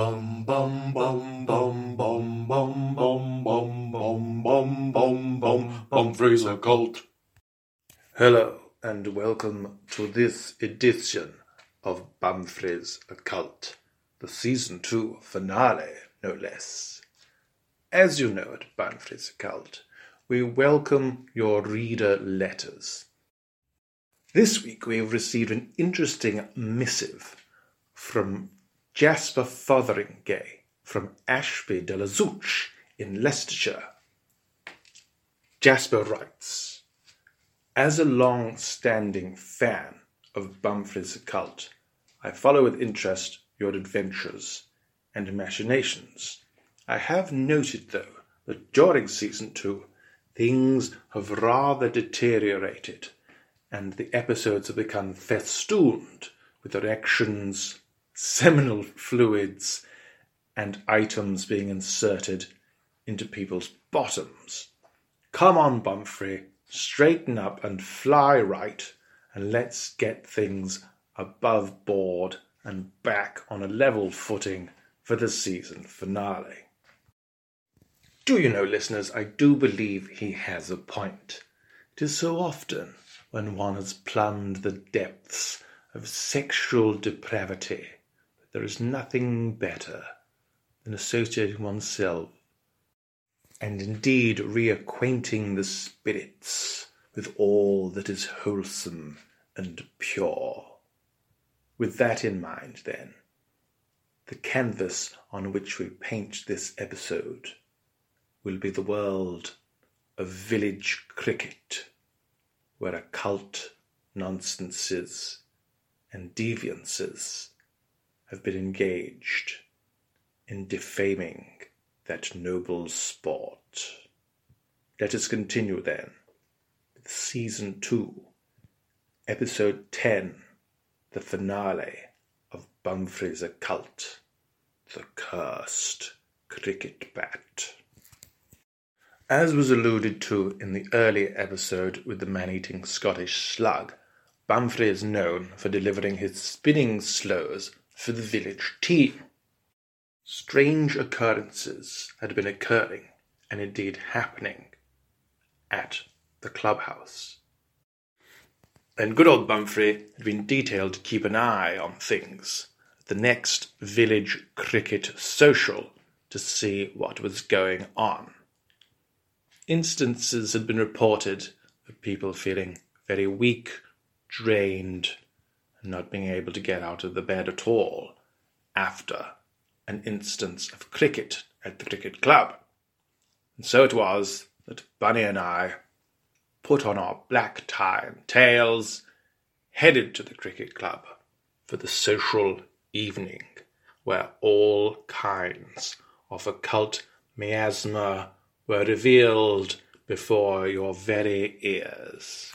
Bum 0.00 0.44
bum 0.44 0.94
bum 0.94 1.44
bum 1.44 1.94
bum 1.94 2.46
bum 2.46 2.94
bum 2.94 3.44
bum 3.44 3.92
bum 3.92 4.42
bum 4.42 4.92
bum 4.92 5.40
bum 5.40 5.86
bum 5.90 6.14
Fraser 6.14 6.56
cult. 6.56 7.02
Hello 8.16 8.60
and 8.82 9.08
welcome 9.08 9.78
to 9.90 10.06
this 10.06 10.54
edition 10.62 11.34
of 11.84 12.18
Bumfrey's 12.18 12.98
Occult, 13.10 13.76
the 14.20 14.26
season 14.26 14.78
two 14.80 15.18
finale, 15.20 15.92
no 16.22 16.32
less. 16.32 17.02
As 17.92 18.18
you 18.18 18.32
know 18.32 18.54
at 18.54 18.74
Bumfrey's 18.78 19.30
Occult, 19.34 19.82
we 20.28 20.42
welcome 20.42 21.26
your 21.34 21.60
reader 21.60 22.16
letters. 22.16 23.04
This 24.32 24.64
week 24.64 24.86
we 24.86 24.96
have 24.96 25.12
received 25.12 25.50
an 25.50 25.74
interesting 25.76 26.48
missive 26.56 27.36
from 27.92 28.48
Jasper 28.94 29.44
Fotheringay 29.44 30.60
from 30.82 31.14
Ashby 31.28 31.80
de 31.80 31.96
la 31.96 32.06
Zouch 32.06 32.70
in 32.98 33.22
Leicestershire. 33.22 33.84
Jasper 35.60 36.02
writes, 36.02 36.82
As 37.76 37.98
a 37.98 38.04
long-standing 38.04 39.36
fan 39.36 40.00
of 40.34 40.62
Bumfrey's 40.62 41.16
Occult, 41.16 41.70
I 42.22 42.30
follow 42.30 42.64
with 42.64 42.80
interest 42.80 43.40
your 43.58 43.74
adventures 43.74 44.64
and 45.14 45.32
machinations. 45.34 46.44
I 46.88 46.98
have 46.98 47.32
noted, 47.32 47.90
though, 47.90 48.22
that 48.46 48.72
during 48.72 49.06
season 49.06 49.52
two, 49.52 49.86
things 50.34 50.96
have 51.10 51.30
rather 51.30 51.88
deteriorated, 51.88 53.08
and 53.70 53.92
the 53.94 54.12
episodes 54.14 54.68
have 54.68 54.76
become 54.76 55.14
festooned 55.14 56.30
with 56.62 56.74
erections, 56.74 57.79
seminal 58.22 58.82
fluids, 58.82 59.86
and 60.54 60.82
items 60.86 61.46
being 61.46 61.70
inserted 61.70 62.44
into 63.06 63.24
people's 63.24 63.68
bottoms. 63.90 64.68
Come 65.32 65.56
on, 65.56 65.82
Bumfrey, 65.82 66.44
straighten 66.68 67.38
up 67.38 67.64
and 67.64 67.82
fly 67.82 68.38
right, 68.38 68.92
and 69.32 69.50
let's 69.50 69.94
get 69.94 70.26
things 70.26 70.84
above 71.16 71.86
board 71.86 72.36
and 72.62 72.90
back 73.02 73.40
on 73.48 73.62
a 73.62 73.68
level 73.68 74.10
footing 74.10 74.68
for 75.02 75.16
the 75.16 75.30
season 75.30 75.82
finale. 75.82 76.66
Do 78.26 78.38
you 78.38 78.50
know, 78.50 78.64
listeners, 78.64 79.10
I 79.12 79.24
do 79.24 79.56
believe 79.56 80.08
he 80.08 80.32
has 80.32 80.70
a 80.70 80.76
point. 80.76 81.42
It 81.96 82.02
is 82.02 82.18
so 82.18 82.38
often 82.38 82.96
when 83.30 83.56
one 83.56 83.76
has 83.76 83.94
plumbed 83.94 84.56
the 84.56 84.72
depths 84.72 85.64
of 85.94 86.06
sexual 86.06 86.92
depravity 86.92 87.86
there 88.52 88.64
is 88.64 88.80
nothing 88.80 89.54
better 89.54 90.04
than 90.84 90.94
associating 90.94 91.62
oneself 91.62 92.30
and 93.60 93.82
indeed 93.82 94.38
reacquainting 94.38 95.54
the 95.54 95.64
spirits 95.64 96.86
with 97.14 97.34
all 97.36 97.90
that 97.90 98.08
is 98.08 98.24
wholesome 98.26 99.18
and 99.56 99.86
pure. 99.98 100.64
With 101.76 101.96
that 101.98 102.24
in 102.24 102.40
mind, 102.40 102.82
then, 102.84 103.14
the 104.26 104.34
canvas 104.36 105.16
on 105.30 105.52
which 105.52 105.78
we 105.78 105.86
paint 105.86 106.44
this 106.46 106.74
episode 106.78 107.48
will 108.42 108.56
be 108.56 108.70
the 108.70 108.82
world 108.82 109.56
of 110.16 110.28
village 110.28 111.04
cricket, 111.08 111.86
where 112.78 112.94
occult 112.94 113.70
nonsenses 114.14 115.38
and 116.12 116.34
deviances 116.34 117.50
have 118.30 118.42
been 118.42 118.56
engaged 118.56 119.54
in 120.46 120.66
defaming 120.68 121.46
that 122.06 122.34
noble 122.34 122.88
sport. 122.88 123.96
Let 125.00 125.14
us 125.14 125.28
continue 125.28 125.82
then 125.82 126.10
with 126.94 127.08
season 127.08 127.80
two, 127.80 128.22
episode 129.26 129.90
ten, 129.90 130.42
the 131.12 131.20
finale 131.20 131.96
of 132.52 132.66
Bumfrey's 132.84 133.42
Occult, 133.42 134.20
the 134.94 135.04
cursed 135.14 136.14
cricket 136.48 137.12
bat. 137.14 137.74
As 139.28 139.54
was 139.54 139.70
alluded 139.70 140.20
to 140.22 140.56
in 140.60 140.72
the 140.72 140.86
earlier 140.92 141.32
episode 141.36 142.04
with 142.04 142.18
the 142.18 142.26
man-eating 142.26 142.84
Scottish 142.84 143.48
slug, 143.54 143.94
Bumfrey 144.48 144.86
is 144.86 145.04
known 145.04 145.52
for 145.56 145.68
delivering 145.68 146.16
his 146.16 146.40
spinning 146.42 147.00
slows 147.00 147.70
for 148.00 148.12
the 148.12 148.22
village 148.22 148.78
team. 148.80 149.24
Strange 150.24 150.96
occurrences 150.96 152.14
had 152.22 152.34
been 152.34 152.46
occurring, 152.46 153.08
and 153.50 153.60
indeed 153.60 153.98
happening, 154.12 154.64
at 155.70 156.00
the 156.40 156.48
clubhouse. 156.48 157.40
And 158.96 159.14
good 159.14 159.28
old 159.28 159.46
Bumfrey 159.46 160.06
had 160.16 160.24
been 160.24 160.46
detailed 160.46 160.94
to 160.94 161.00
keep 161.00 161.26
an 161.26 161.36
eye 161.36 161.76
on 161.76 161.92
things 161.96 162.68
at 163.00 163.06
the 163.08 163.14
next 163.14 163.68
village 163.80 164.46
cricket 164.54 165.12
social 165.18 165.90
to 166.30 166.38
see 166.38 166.92
what 166.94 167.20
was 167.20 167.42
going 167.42 167.84
on. 167.98 168.32
Instances 169.66 170.54
had 170.54 170.66
been 170.66 170.78
reported 170.78 171.48
of 171.86 172.00
people 172.00 172.32
feeling 172.32 172.78
very 173.06 173.26
weak, 173.26 173.72
drained, 174.26 175.16
not 175.82 176.10
being 176.10 176.28
able 176.28 176.52
to 176.52 176.60
get 176.60 176.82
out 176.82 177.04
of 177.04 177.14
the 177.14 177.22
bed 177.22 177.48
at 177.48 177.66
all 177.66 178.14
after 178.76 179.26
an 179.88 180.02
instance 180.04 180.72
of 180.72 180.90
cricket 180.90 181.44
at 181.64 181.78
the 181.78 181.84
cricket 181.84 182.20
club. 182.20 182.54
And 183.56 183.66
so 183.66 183.84
it 183.84 183.94
was 183.94 184.46
that 184.66 184.84
Bunny 184.98 185.22
and 185.22 185.38
I 185.38 185.74
put 186.62 186.86
on 186.86 186.98
our 186.98 187.20
black 187.28 187.64
tie 187.66 188.04
and 188.06 188.28
tails, 188.28 189.02
headed 189.70 190.14
to 190.14 190.22
the 190.22 190.34
cricket 190.34 190.74
club 190.74 191.04
for 191.66 191.76
the 191.76 191.88
social 191.88 192.60
evening 192.92 193.42
where 194.04 194.30
all 194.40 195.04
kinds 195.06 195.96
of 196.30 196.46
occult 196.46 197.06
miasma 197.36 198.30
were 198.66 198.84
revealed 198.84 199.76
before 200.06 200.68
your 200.68 200.94
very 200.94 201.58
ears. 201.60 202.52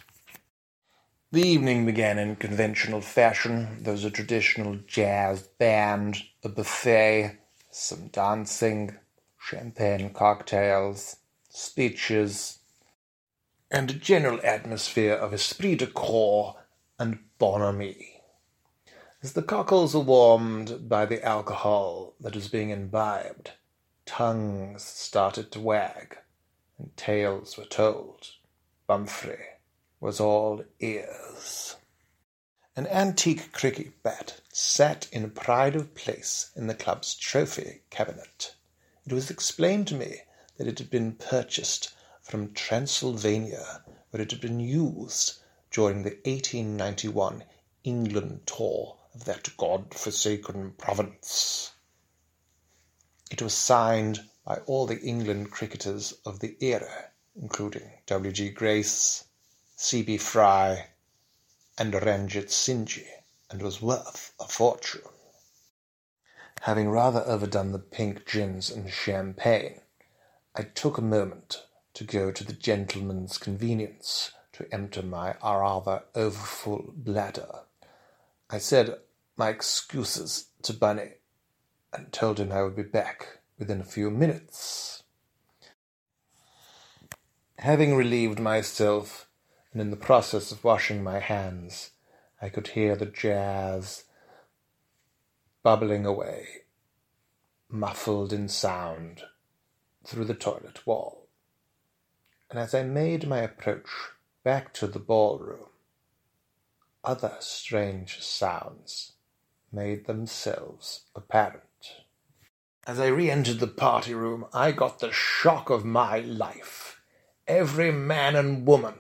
The 1.36 1.46
evening 1.46 1.86
began 1.86 2.18
in 2.18 2.38
conventional 2.38 3.02
fashion. 3.02 3.84
There 3.84 3.92
was 3.92 4.06
a 4.06 4.10
traditional 4.10 4.78
jazz 4.88 5.50
band, 5.60 6.24
a 6.46 6.48
buffet, 6.48 7.40
some 7.70 8.08
dancing, 8.08 8.96
champagne 9.38 10.12
cocktails, 10.12 11.18
speeches, 11.50 12.60
and 13.70 13.92
a 13.92 13.96
general 13.96 14.40
atmosphere 14.46 15.12
of 15.12 15.34
esprit 15.34 15.76
de 15.76 15.88
corps 15.88 16.56
and 16.98 17.20
bonhomie. 17.38 18.22
As 19.22 19.34
the 19.34 19.44
cockles 19.44 19.94
were 19.94 20.00
warmed 20.00 20.88
by 20.88 21.06
the 21.06 21.22
alcohol 21.22 22.14
that 22.22 22.36
was 22.36 22.48
being 22.48 22.70
imbibed, 22.70 23.52
tongues 24.06 24.86
started 24.86 25.52
to 25.52 25.60
wag, 25.60 26.18
and 26.80 26.96
tales 26.96 27.58
were 27.58 27.66
told. 27.66 28.30
Bumfrey 28.88 29.55
was 30.00 30.20
all 30.20 30.64
ears. 30.80 31.76
An 32.76 32.88
antique 32.88 33.52
cricket 33.52 34.04
bat 34.04 34.42
sat 34.52 35.08
in 35.12 35.30
pride 35.32 35.76
of 35.76 35.96
place 35.96 36.52
in 36.56 36.68
the 36.68 36.74
club's 36.74 37.16
trophy 37.16 37.82
cabinet. 37.90 38.56
It 39.06 39.14
was 39.14 39.30
explained 39.30 39.88
to 39.90 39.96
me 39.96 40.22
that 40.58 40.68
it 40.68 40.80
had 40.80 40.90
been 40.90 41.14
purchased 41.14 41.94
from 42.22 42.54
Transylvania, 42.54 43.84
where 44.10 44.22
it 44.22 44.32
had 44.32 44.42
been 44.42 44.60
used 44.60 45.40
during 45.72 46.04
the 46.04 46.18
1891 46.26 47.44
England 47.84 48.42
tour 48.48 48.98
of 49.14 49.26
that 49.26 49.56
god-forsaken 49.58 50.72
province. 50.78 51.72
It 53.30 53.42
was 53.42 53.54
signed 53.54 54.22
by 54.46 54.58
all 54.66 54.86
the 54.88 55.00
England 55.02 55.52
cricketers 55.52 56.14
of 56.26 56.40
the 56.40 56.58
era, 56.60 57.12
including 57.36 57.92
W. 58.08 58.32
G. 58.32 58.50
Grace, 58.50 59.25
C. 59.78 60.04
B. 60.04 60.18
Fry, 60.18 60.88
and 61.78 61.94
Ranjitsinhji, 61.94 63.06
and 63.50 63.62
was 63.62 63.82
worth 63.82 64.34
a 64.40 64.48
fortune. 64.48 65.02
Having 66.62 66.90
rather 66.90 67.20
overdone 67.22 67.74
the 67.74 67.80
pink 67.80 68.26
gins 68.26 68.70
and 68.70 68.90
champagne, 68.90 69.82
I 70.56 70.64
took 70.64 70.98
a 70.98 71.02
moment 71.02 71.66
to 71.94 72.04
go 72.06 72.32
to 72.32 72.44
the 72.44 72.54
gentleman's 72.54 73.38
convenience 73.38 74.32
to 74.54 74.74
empty 74.74 75.02
my 75.02 75.36
rather 75.44 76.04
overfull 76.16 76.94
bladder. 76.96 77.64
I 78.50 78.58
said 78.60 78.98
my 79.36 79.50
excuses 79.50 80.48
to 80.62 80.74
Bunny 80.74 81.16
and 81.92 82.14
told 82.14 82.40
him 82.40 82.52
I 82.52 82.64
would 82.64 82.76
be 82.76 82.84
back 82.84 83.40
within 83.60 83.82
a 83.82 83.86
few 83.86 84.10
minutes. 84.10 85.04
Having 87.60 87.96
relieved 87.96 88.40
myself 88.40 89.28
and 89.76 89.82
in 89.82 89.92
the 89.92 89.98
process 89.98 90.54
of 90.54 90.64
washing 90.64 91.04
my 91.04 91.20
hands, 91.20 91.90
I 92.42 92.48
could 92.48 92.68
hear 92.68 92.96
the 92.96 93.06
jazz 93.06 94.06
bubbling 95.64 96.06
away 96.06 96.48
muffled 97.68 98.32
in 98.32 98.48
sound 98.48 99.24
through 100.06 100.24
the 100.24 100.34
toilet 100.34 100.88
wall. 100.88 101.28
And 102.50 102.58
as 102.58 102.74
I 102.74 102.84
made 102.84 103.28
my 103.28 103.40
approach 103.40 103.90
back 104.46 104.74
to 104.76 104.88
the 104.88 104.98
ballroom, 104.98 105.68
other 107.04 107.34
strange 107.42 108.22
sounds 108.22 109.12
made 109.74 110.08
themselves 110.08 111.02
apparent. 111.14 111.98
As 112.88 112.98
I 112.98 113.08
re 113.08 113.30
entered 113.30 113.60
the 113.60 113.68
party 113.68 114.14
room, 114.14 114.46
I 114.54 114.72
got 114.72 115.00
the 115.00 115.12
shock 115.12 115.70
of 115.70 115.84
my 115.84 116.20
life. 116.20 117.02
Every 117.46 117.92
man 117.92 118.38
and 118.38 118.66
woman 118.66 119.00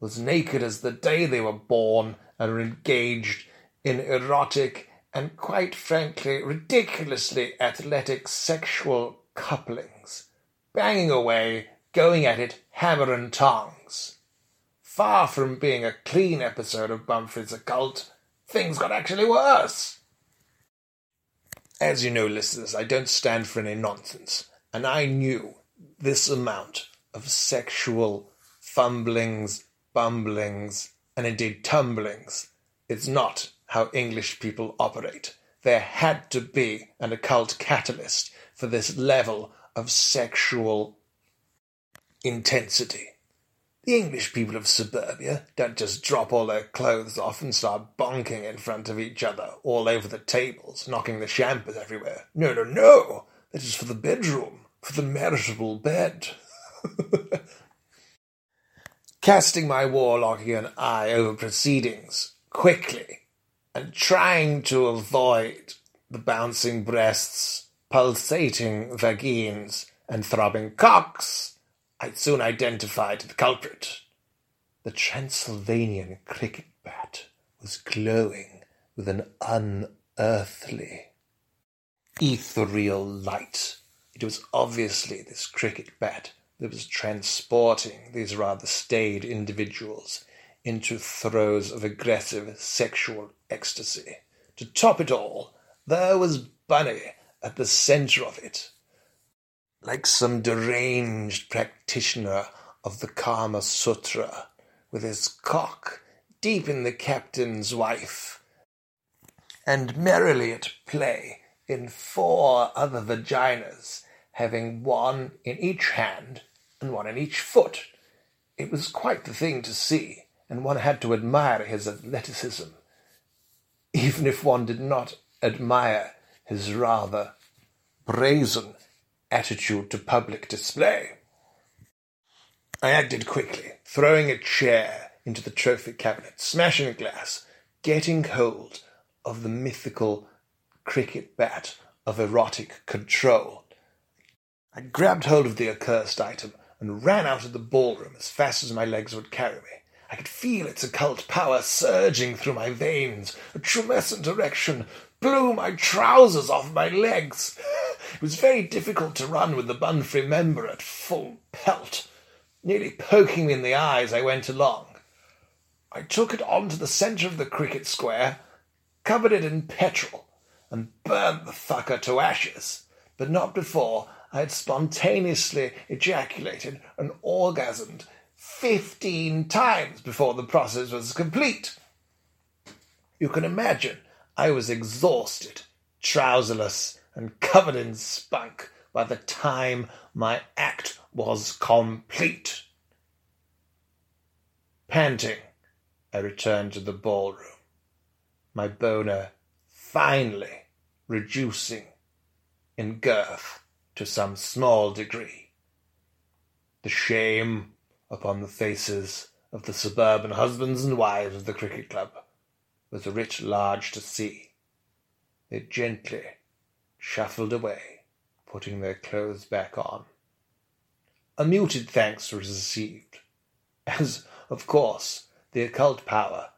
was 0.00 0.18
naked 0.18 0.62
as 0.62 0.80
the 0.80 0.92
day 0.92 1.26
they 1.26 1.40
were 1.40 1.52
born 1.52 2.16
and 2.38 2.52
were 2.52 2.60
engaged 2.60 3.46
in 3.84 4.00
erotic 4.00 4.88
and, 5.12 5.36
quite 5.36 5.74
frankly, 5.74 6.42
ridiculously 6.42 7.54
athletic 7.60 8.28
sexual 8.28 9.20
couplings, 9.34 10.28
banging 10.72 11.10
away, 11.10 11.66
going 11.92 12.26
at 12.26 12.38
it 12.38 12.60
hammer 12.70 13.12
and 13.12 13.32
tongs. 13.32 14.18
Far 14.82 15.26
from 15.26 15.58
being 15.58 15.84
a 15.84 15.94
clean 16.04 16.42
episode 16.42 16.90
of 16.90 17.06
Bumfrey's 17.06 17.52
Occult, 17.52 18.12
things 18.46 18.78
got 18.78 18.92
actually 18.92 19.24
worse. 19.24 19.98
As 21.80 22.04
you 22.04 22.10
know, 22.10 22.26
listeners, 22.26 22.74
I 22.74 22.84
don't 22.84 23.08
stand 23.08 23.46
for 23.46 23.60
any 23.60 23.74
nonsense, 23.74 24.48
and 24.72 24.86
I 24.86 25.06
knew 25.06 25.54
this 25.98 26.28
amount 26.28 26.88
of 27.14 27.28
sexual 27.28 28.32
fumblings, 28.60 29.64
bumblings, 29.98 30.92
and 31.16 31.26
indeed 31.26 31.64
tumblings. 31.64 32.50
It's 32.88 33.08
not 33.08 33.50
how 33.66 33.90
English 33.92 34.38
people 34.38 34.76
operate. 34.78 35.36
There 35.62 35.80
had 35.80 36.30
to 36.30 36.40
be 36.40 36.90
an 37.00 37.12
occult 37.12 37.56
catalyst 37.58 38.30
for 38.54 38.68
this 38.68 38.96
level 38.96 39.50
of 39.74 39.90
sexual 39.90 40.98
intensity. 42.22 43.08
The 43.82 43.96
English 43.96 44.32
people 44.32 44.54
of 44.54 44.68
suburbia 44.68 45.46
don't 45.56 45.76
just 45.76 46.04
drop 46.04 46.32
all 46.32 46.46
their 46.46 46.62
clothes 46.62 47.18
off 47.18 47.42
and 47.42 47.52
start 47.52 47.96
bonking 47.96 48.48
in 48.48 48.58
front 48.58 48.88
of 48.88 49.00
each 49.00 49.24
other 49.24 49.50
all 49.64 49.88
over 49.88 50.06
the 50.06 50.20
tables, 50.20 50.86
knocking 50.86 51.18
the 51.18 51.26
champers 51.26 51.76
everywhere. 51.76 52.26
No, 52.36 52.54
no, 52.54 52.62
no! 52.62 53.24
That 53.50 53.64
is 53.64 53.74
for 53.74 53.86
the 53.86 53.94
bedroom, 53.96 54.60
for 54.80 54.92
the 54.92 55.02
marriageable 55.02 55.80
bed. 55.80 56.28
Casting 59.28 59.68
my 59.68 59.84
Warlockian 59.84 60.72
eye 60.78 61.12
over 61.12 61.34
proceedings 61.34 62.32
quickly, 62.48 63.26
and 63.74 63.92
trying 63.92 64.62
to 64.62 64.86
avoid 64.86 65.74
the 66.10 66.16
bouncing 66.16 66.82
breasts, 66.82 67.66
pulsating 67.90 68.96
vagines, 68.96 69.84
and 70.08 70.24
throbbing 70.24 70.70
cocks, 70.76 71.58
I 72.00 72.12
soon 72.12 72.40
identified 72.40 73.20
the 73.20 73.34
culprit. 73.34 74.00
The 74.84 74.92
Transylvanian 74.92 76.20
cricket 76.24 76.68
bat 76.82 77.26
was 77.60 77.76
glowing 77.76 78.62
with 78.96 79.08
an 79.10 79.26
unearthly, 79.46 81.08
ethereal 82.18 83.04
light. 83.04 83.76
It 84.14 84.24
was 84.24 84.42
obviously 84.54 85.20
this 85.20 85.46
cricket 85.46 85.90
bat 86.00 86.32
that 86.60 86.70
was 86.70 86.86
transporting 86.86 88.10
these 88.12 88.34
rather 88.34 88.66
staid 88.66 89.24
individuals 89.24 90.24
into 90.64 90.98
throes 90.98 91.70
of 91.70 91.84
aggressive 91.84 92.58
sexual 92.58 93.30
ecstasy. 93.48 94.16
To 94.56 94.64
top 94.64 95.00
it 95.00 95.10
all, 95.10 95.54
there 95.86 96.18
was 96.18 96.38
Bunny 96.38 97.00
at 97.42 97.56
the 97.56 97.64
center 97.64 98.24
of 98.24 98.38
it, 98.38 98.70
like 99.82 100.04
some 100.04 100.42
deranged 100.42 101.48
practitioner 101.48 102.46
of 102.82 103.00
the 103.00 103.08
Kama 103.08 103.62
Sutra, 103.62 104.48
with 104.90 105.02
his 105.02 105.28
cock 105.28 106.02
deep 106.40 106.68
in 106.68 106.82
the 106.82 106.92
captain's 106.92 107.74
wife, 107.74 108.42
and 109.66 109.96
merrily 109.96 110.52
at 110.52 110.72
play 110.86 111.40
in 111.66 111.88
four 111.88 112.72
other 112.74 113.00
vaginas, 113.00 114.02
having 114.32 114.82
one 114.82 115.32
in 115.44 115.58
each 115.58 115.90
hand 115.90 116.42
and 116.80 116.92
one 116.92 117.06
in 117.06 117.18
each 117.18 117.40
foot. 117.40 117.86
It 118.56 118.70
was 118.70 118.88
quite 118.88 119.24
the 119.24 119.34
thing 119.34 119.62
to 119.62 119.74
see, 119.74 120.24
and 120.48 120.64
one 120.64 120.76
had 120.76 121.00
to 121.02 121.14
admire 121.14 121.64
his 121.64 121.86
athleticism, 121.86 122.68
even 123.92 124.26
if 124.26 124.44
one 124.44 124.66
did 124.66 124.80
not 124.80 125.16
admire 125.42 126.12
his 126.44 126.72
rather 126.72 127.32
brazen 128.04 128.74
attitude 129.30 129.90
to 129.90 129.98
public 129.98 130.48
display. 130.48 131.18
I 132.82 132.90
acted 132.90 133.26
quickly, 133.26 133.72
throwing 133.84 134.30
a 134.30 134.38
chair 134.38 135.12
into 135.24 135.42
the 135.42 135.50
trophy 135.50 135.92
cabinet, 135.92 136.40
smashing 136.40 136.88
a 136.88 136.94
glass, 136.94 137.44
getting 137.82 138.24
hold 138.24 138.80
of 139.24 139.42
the 139.42 139.48
mythical 139.48 140.28
cricket 140.84 141.36
bat 141.36 141.76
of 142.06 142.18
erotic 142.18 142.80
control. 142.86 143.64
I 144.74 144.80
grabbed 144.80 145.24
hold 145.24 145.44
of 145.44 145.56
the 145.56 145.68
accursed 145.68 146.20
item 146.20 146.54
and 146.80 147.04
ran 147.04 147.26
out 147.26 147.44
of 147.44 147.52
the 147.52 147.58
ballroom 147.58 148.14
as 148.16 148.28
fast 148.28 148.62
as 148.62 148.72
my 148.72 148.84
legs 148.84 149.14
would 149.14 149.30
carry 149.30 149.56
me. 149.56 149.78
I 150.10 150.16
could 150.16 150.28
feel 150.28 150.66
its 150.66 150.82
occult 150.82 151.28
power 151.28 151.60
surging 151.60 152.34
through 152.34 152.54
my 152.54 152.70
veins. 152.70 153.36
A 153.54 153.58
tumescent 153.58 154.26
erection 154.26 154.86
blew 155.20 155.52
my 155.52 155.72
trousers 155.72 156.48
off 156.48 156.72
my 156.72 156.88
legs. 156.88 157.58
It 158.14 158.22
was 158.22 158.36
very 158.36 158.62
difficult 158.62 159.14
to 159.16 159.26
run 159.26 159.54
with 159.54 159.66
the 159.66 159.74
Bumfrey 159.74 160.26
member 160.26 160.66
at 160.66 160.80
full 160.80 161.36
pelt, 161.52 162.08
nearly 162.64 162.90
poking 162.90 163.46
me 163.46 163.52
in 163.52 163.60
the 163.60 163.74
eye 163.74 164.00
as 164.02 164.14
I 164.14 164.22
went 164.22 164.48
along. 164.48 164.86
I 165.92 166.02
took 166.02 166.32
it 166.32 166.40
on 166.40 166.70
to 166.70 166.78
the 166.78 166.86
centre 166.86 167.26
of 167.26 167.36
the 167.36 167.44
cricket 167.44 167.86
square, 167.86 168.38
covered 169.04 169.32
it 169.32 169.44
in 169.44 169.62
petrol, 169.62 170.26
and 170.70 170.92
burnt 171.04 171.44
the 171.44 171.52
fucker 171.52 172.00
to 172.02 172.18
ashes, 172.18 172.84
but 173.18 173.30
not 173.30 173.54
before 173.54 174.08
I 174.32 174.40
had 174.40 174.50
spontaneously 174.50 175.72
ejaculated 175.88 176.80
and 176.98 177.12
orgasmed 177.22 178.04
fifteen 178.36 179.48
times 179.48 180.02
before 180.02 180.34
the 180.34 180.42
process 180.42 180.92
was 180.92 181.12
complete. 181.12 181.76
You 183.18 183.28
can 183.28 183.44
imagine 183.44 183.98
I 184.36 184.50
was 184.50 184.68
exhausted, 184.70 185.62
trouserless, 186.02 186.98
and 187.14 187.40
covered 187.40 187.74
in 187.74 187.94
spunk 187.94 188.70
by 188.92 189.04
the 189.04 189.16
time 189.16 189.88
my 190.14 190.42
act 190.56 190.98
was 191.12 191.52
complete. 191.52 192.64
Panting, 194.88 195.38
I 196.12 196.18
returned 196.18 196.74
to 196.74 196.80
the 196.80 196.92
ballroom, 196.92 197.46
my 198.54 198.68
boner 198.68 199.30
finally 199.66 200.64
reducing 201.08 201.84
in 202.76 203.00
girth 203.00 203.60
to 203.98 204.06
some 204.06 204.36
small 204.36 204.92
degree. 204.92 205.50
The 206.82 206.88
shame 206.88 207.72
upon 208.08 208.40
the 208.40 208.46
faces 208.46 209.26
of 209.52 209.64
the 209.64 209.72
suburban 209.72 210.30
husbands 210.30 210.84
and 210.84 210.96
wives 210.96 211.34
of 211.34 211.46
the 211.46 211.52
cricket 211.52 211.90
club 211.90 212.12
was 212.92 213.08
writ 213.08 213.40
large 213.40 213.90
to 213.90 214.00
see. 214.00 214.52
They 215.50 215.66
gently 215.68 216.22
shuffled 216.96 217.52
away, 217.52 218.02
putting 218.46 218.80
their 218.80 218.94
clothes 218.94 219.44
back 219.44 219.76
on. 219.76 220.04
A 221.36 221.44
muted 221.44 221.90
thanks 221.90 222.30
was 222.30 222.48
received, 222.48 223.18
as, 223.84 224.24
of 224.48 224.68
course, 224.68 225.24
the 225.50 225.62
occult 225.62 226.06
power 226.06 226.50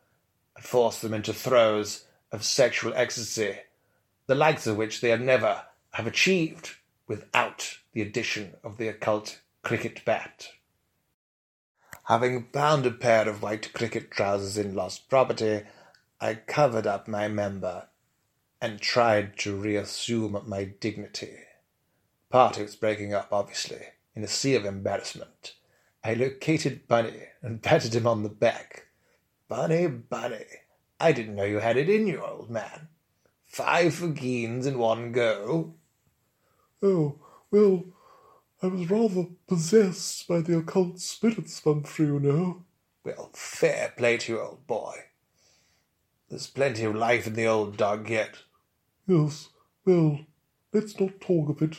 had 0.55 0.67
forced 0.67 1.01
them 1.01 1.15
into 1.15 1.33
throes 1.33 2.05
of 2.33 2.45
sexual 2.45 2.93
ecstasy, 2.95 3.57
the 4.27 4.35
likes 4.35 4.67
of 4.67 4.77
which 4.77 5.01
they 5.01 5.09
had 5.09 5.23
never 5.23 5.63
have 5.93 6.07
achieved 6.07 6.77
without 7.11 7.79
the 7.93 8.01
addition 8.01 8.55
of 8.63 8.77
the 8.77 8.87
occult 8.87 9.41
cricket 9.65 10.05
bat. 10.05 10.47
Having 12.05 12.47
found 12.53 12.87
a 12.87 12.93
pair 12.93 13.29
of 13.29 13.43
white 13.43 13.73
cricket 13.73 14.13
trousers 14.13 14.57
in 14.57 14.77
lost 14.77 15.09
property, 15.09 15.63
I 16.21 16.35
covered 16.35 16.87
up 16.87 17.09
my 17.09 17.27
member 17.27 17.89
and 18.61 18.81
tried 18.81 19.37
to 19.39 19.57
reassume 19.57 20.41
my 20.47 20.63
dignity. 20.79 21.35
Party 22.31 22.63
was 22.63 22.77
breaking 22.77 23.13
up, 23.13 23.31
obviously, 23.33 23.87
in 24.15 24.23
a 24.23 24.29
sea 24.29 24.55
of 24.55 24.65
embarrassment. 24.65 25.55
I 26.05 26.15
located 26.15 26.87
Bunny 26.87 27.25
and 27.43 27.61
patted 27.63 27.93
him 27.93 28.07
on 28.07 28.23
the 28.23 28.29
back. 28.29 28.87
Bunny, 29.49 29.89
Bunny, 29.89 30.45
I 31.01 31.11
didn't 31.11 31.35
know 31.35 31.43
you 31.43 31.59
had 31.59 31.77
it 31.77 31.91
in 31.91 32.07
you, 32.07 32.25
old 32.25 32.51
man. 32.51 32.87
Five 33.47 33.95
Fagines 33.95 34.65
in 34.65 34.79
one 34.79 35.11
go. 35.11 35.75
Oh, 36.83 37.19
well, 37.51 37.85
I 38.63 38.67
was 38.69 38.89
rather 38.91 39.27
possessed 39.47 40.27
by 40.29 40.41
the 40.41 40.59
occult 40.59 40.99
spirits, 41.01 41.61
Bumfrey, 41.61 42.07
you 42.07 42.21
know. 42.21 42.65
Well, 43.05 43.31
fair 43.33 43.93
play 43.97 44.17
to 44.19 44.33
you, 44.33 44.41
old 44.41 44.67
boy. 44.67 44.97
There's 46.29 46.47
plenty 46.47 46.85
of 46.85 46.95
life 46.95 47.27
in 47.27 47.35
the 47.35 47.47
old 47.47 47.77
dog 47.77 48.09
yet. 48.09 48.37
Yes, 49.07 49.49
well, 49.85 50.21
let's 50.73 50.99
not 51.01 51.21
talk 51.21 51.49
of 51.51 51.63
it. 51.63 51.79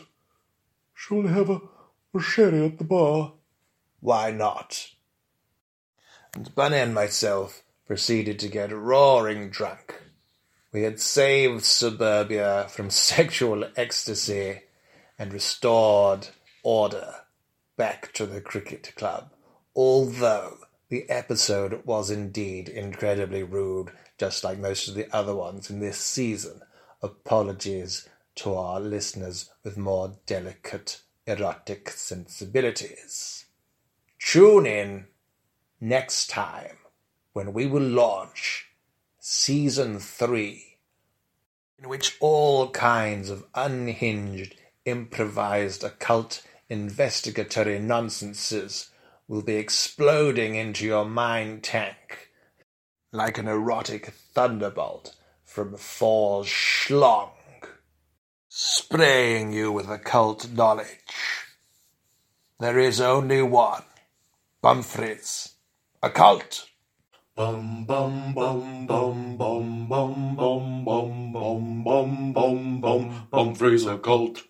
Shall 0.94 1.22
we 1.22 1.30
have 1.30 1.50
a, 1.50 1.62
a 2.14 2.22
sherry 2.22 2.66
at 2.66 2.78
the 2.78 2.84
bar? 2.84 3.34
Why 4.02 4.32
not? 4.32 4.92
And 6.34 6.54
Bunny 6.54 6.78
and 6.78 6.94
myself 6.94 7.64
proceeded 7.88 8.40
to 8.40 8.48
get 8.48 8.72
roaring 8.72 9.50
drunk. 9.50 10.02
We 10.72 10.84
had 10.84 11.00
saved 11.00 11.64
suburbia 11.64 12.68
from 12.70 12.90
sexual 12.92 13.66
ecstasy 13.76 14.62
and 15.22 15.34
restored 15.34 16.28
order 16.64 17.14
back 17.78 18.12
to 18.12 18.26
the 18.26 18.42
cricket 18.42 18.92
club, 18.96 19.30
although 19.76 20.58
the 20.90 21.08
episode 21.12 21.86
was 21.86 22.10
indeed 22.10 22.68
incredibly 22.68 23.44
rude, 23.44 23.92
just 24.18 24.44
like 24.44 24.58
most 24.58 24.88
of 24.88 24.96
the 24.96 25.08
other 25.16 25.36
ones 25.36 25.70
in 25.70 25.80
this 25.80 26.00
season. 26.00 26.60
Apologies 27.04 28.10
to 28.34 28.56
our 28.56 28.80
listeners 28.80 29.52
with 29.64 29.78
more 29.78 30.18
delicate 30.26 31.02
erotic 31.28 31.92
sensibilities. 31.92 33.46
Tune 34.18 34.66
in 34.66 35.06
next 35.80 36.32
time 36.32 36.78
when 37.34 37.54
we 37.54 37.68
will 37.68 37.84
launch 37.84 38.70
season 39.20 40.00
three, 40.00 40.78
in 41.78 41.88
which 41.88 42.18
all 42.20 42.72
kinds 42.72 43.30
of 43.30 43.46
unhinged, 43.54 44.56
improvised 44.86 45.84
occult 45.84 46.42
investigatory 46.70 47.80
nonsenses 47.80 48.90
will 49.28 49.42
be 49.42 49.56
exploding 49.56 50.56
into 50.56 50.86
your 50.86 51.06
mind 51.06 51.64
tank 51.64 52.30
like 53.12 53.38
an 53.38 53.48
erotic 53.48 54.08
thunderbolt 54.34 55.16
from 55.44 55.76
Thor's 55.76 56.48
schlong, 56.48 57.32
spraying 58.48 59.52
you 59.52 59.72
with 59.72 59.90
occult 59.90 60.50
knowledge. 60.50 61.46
There 62.60 62.80
is 62.80 63.02
only 63.02 63.42
one, 63.42 63.84
Bumfrey's, 64.64 65.56
occult. 66.02 66.68
Bum 67.36 67.86
bum 67.86 68.34
bum 68.34 68.88
bum 68.88 69.38
bum 69.38 69.88
bum 69.88 70.36
bum 70.36 70.84
bum 70.86 71.34
bum 71.34 71.84
bum 71.84 72.32
bum 72.34 72.82
bum 72.82 73.28
Bumfrey's 73.32 73.86
occult. 73.86 74.44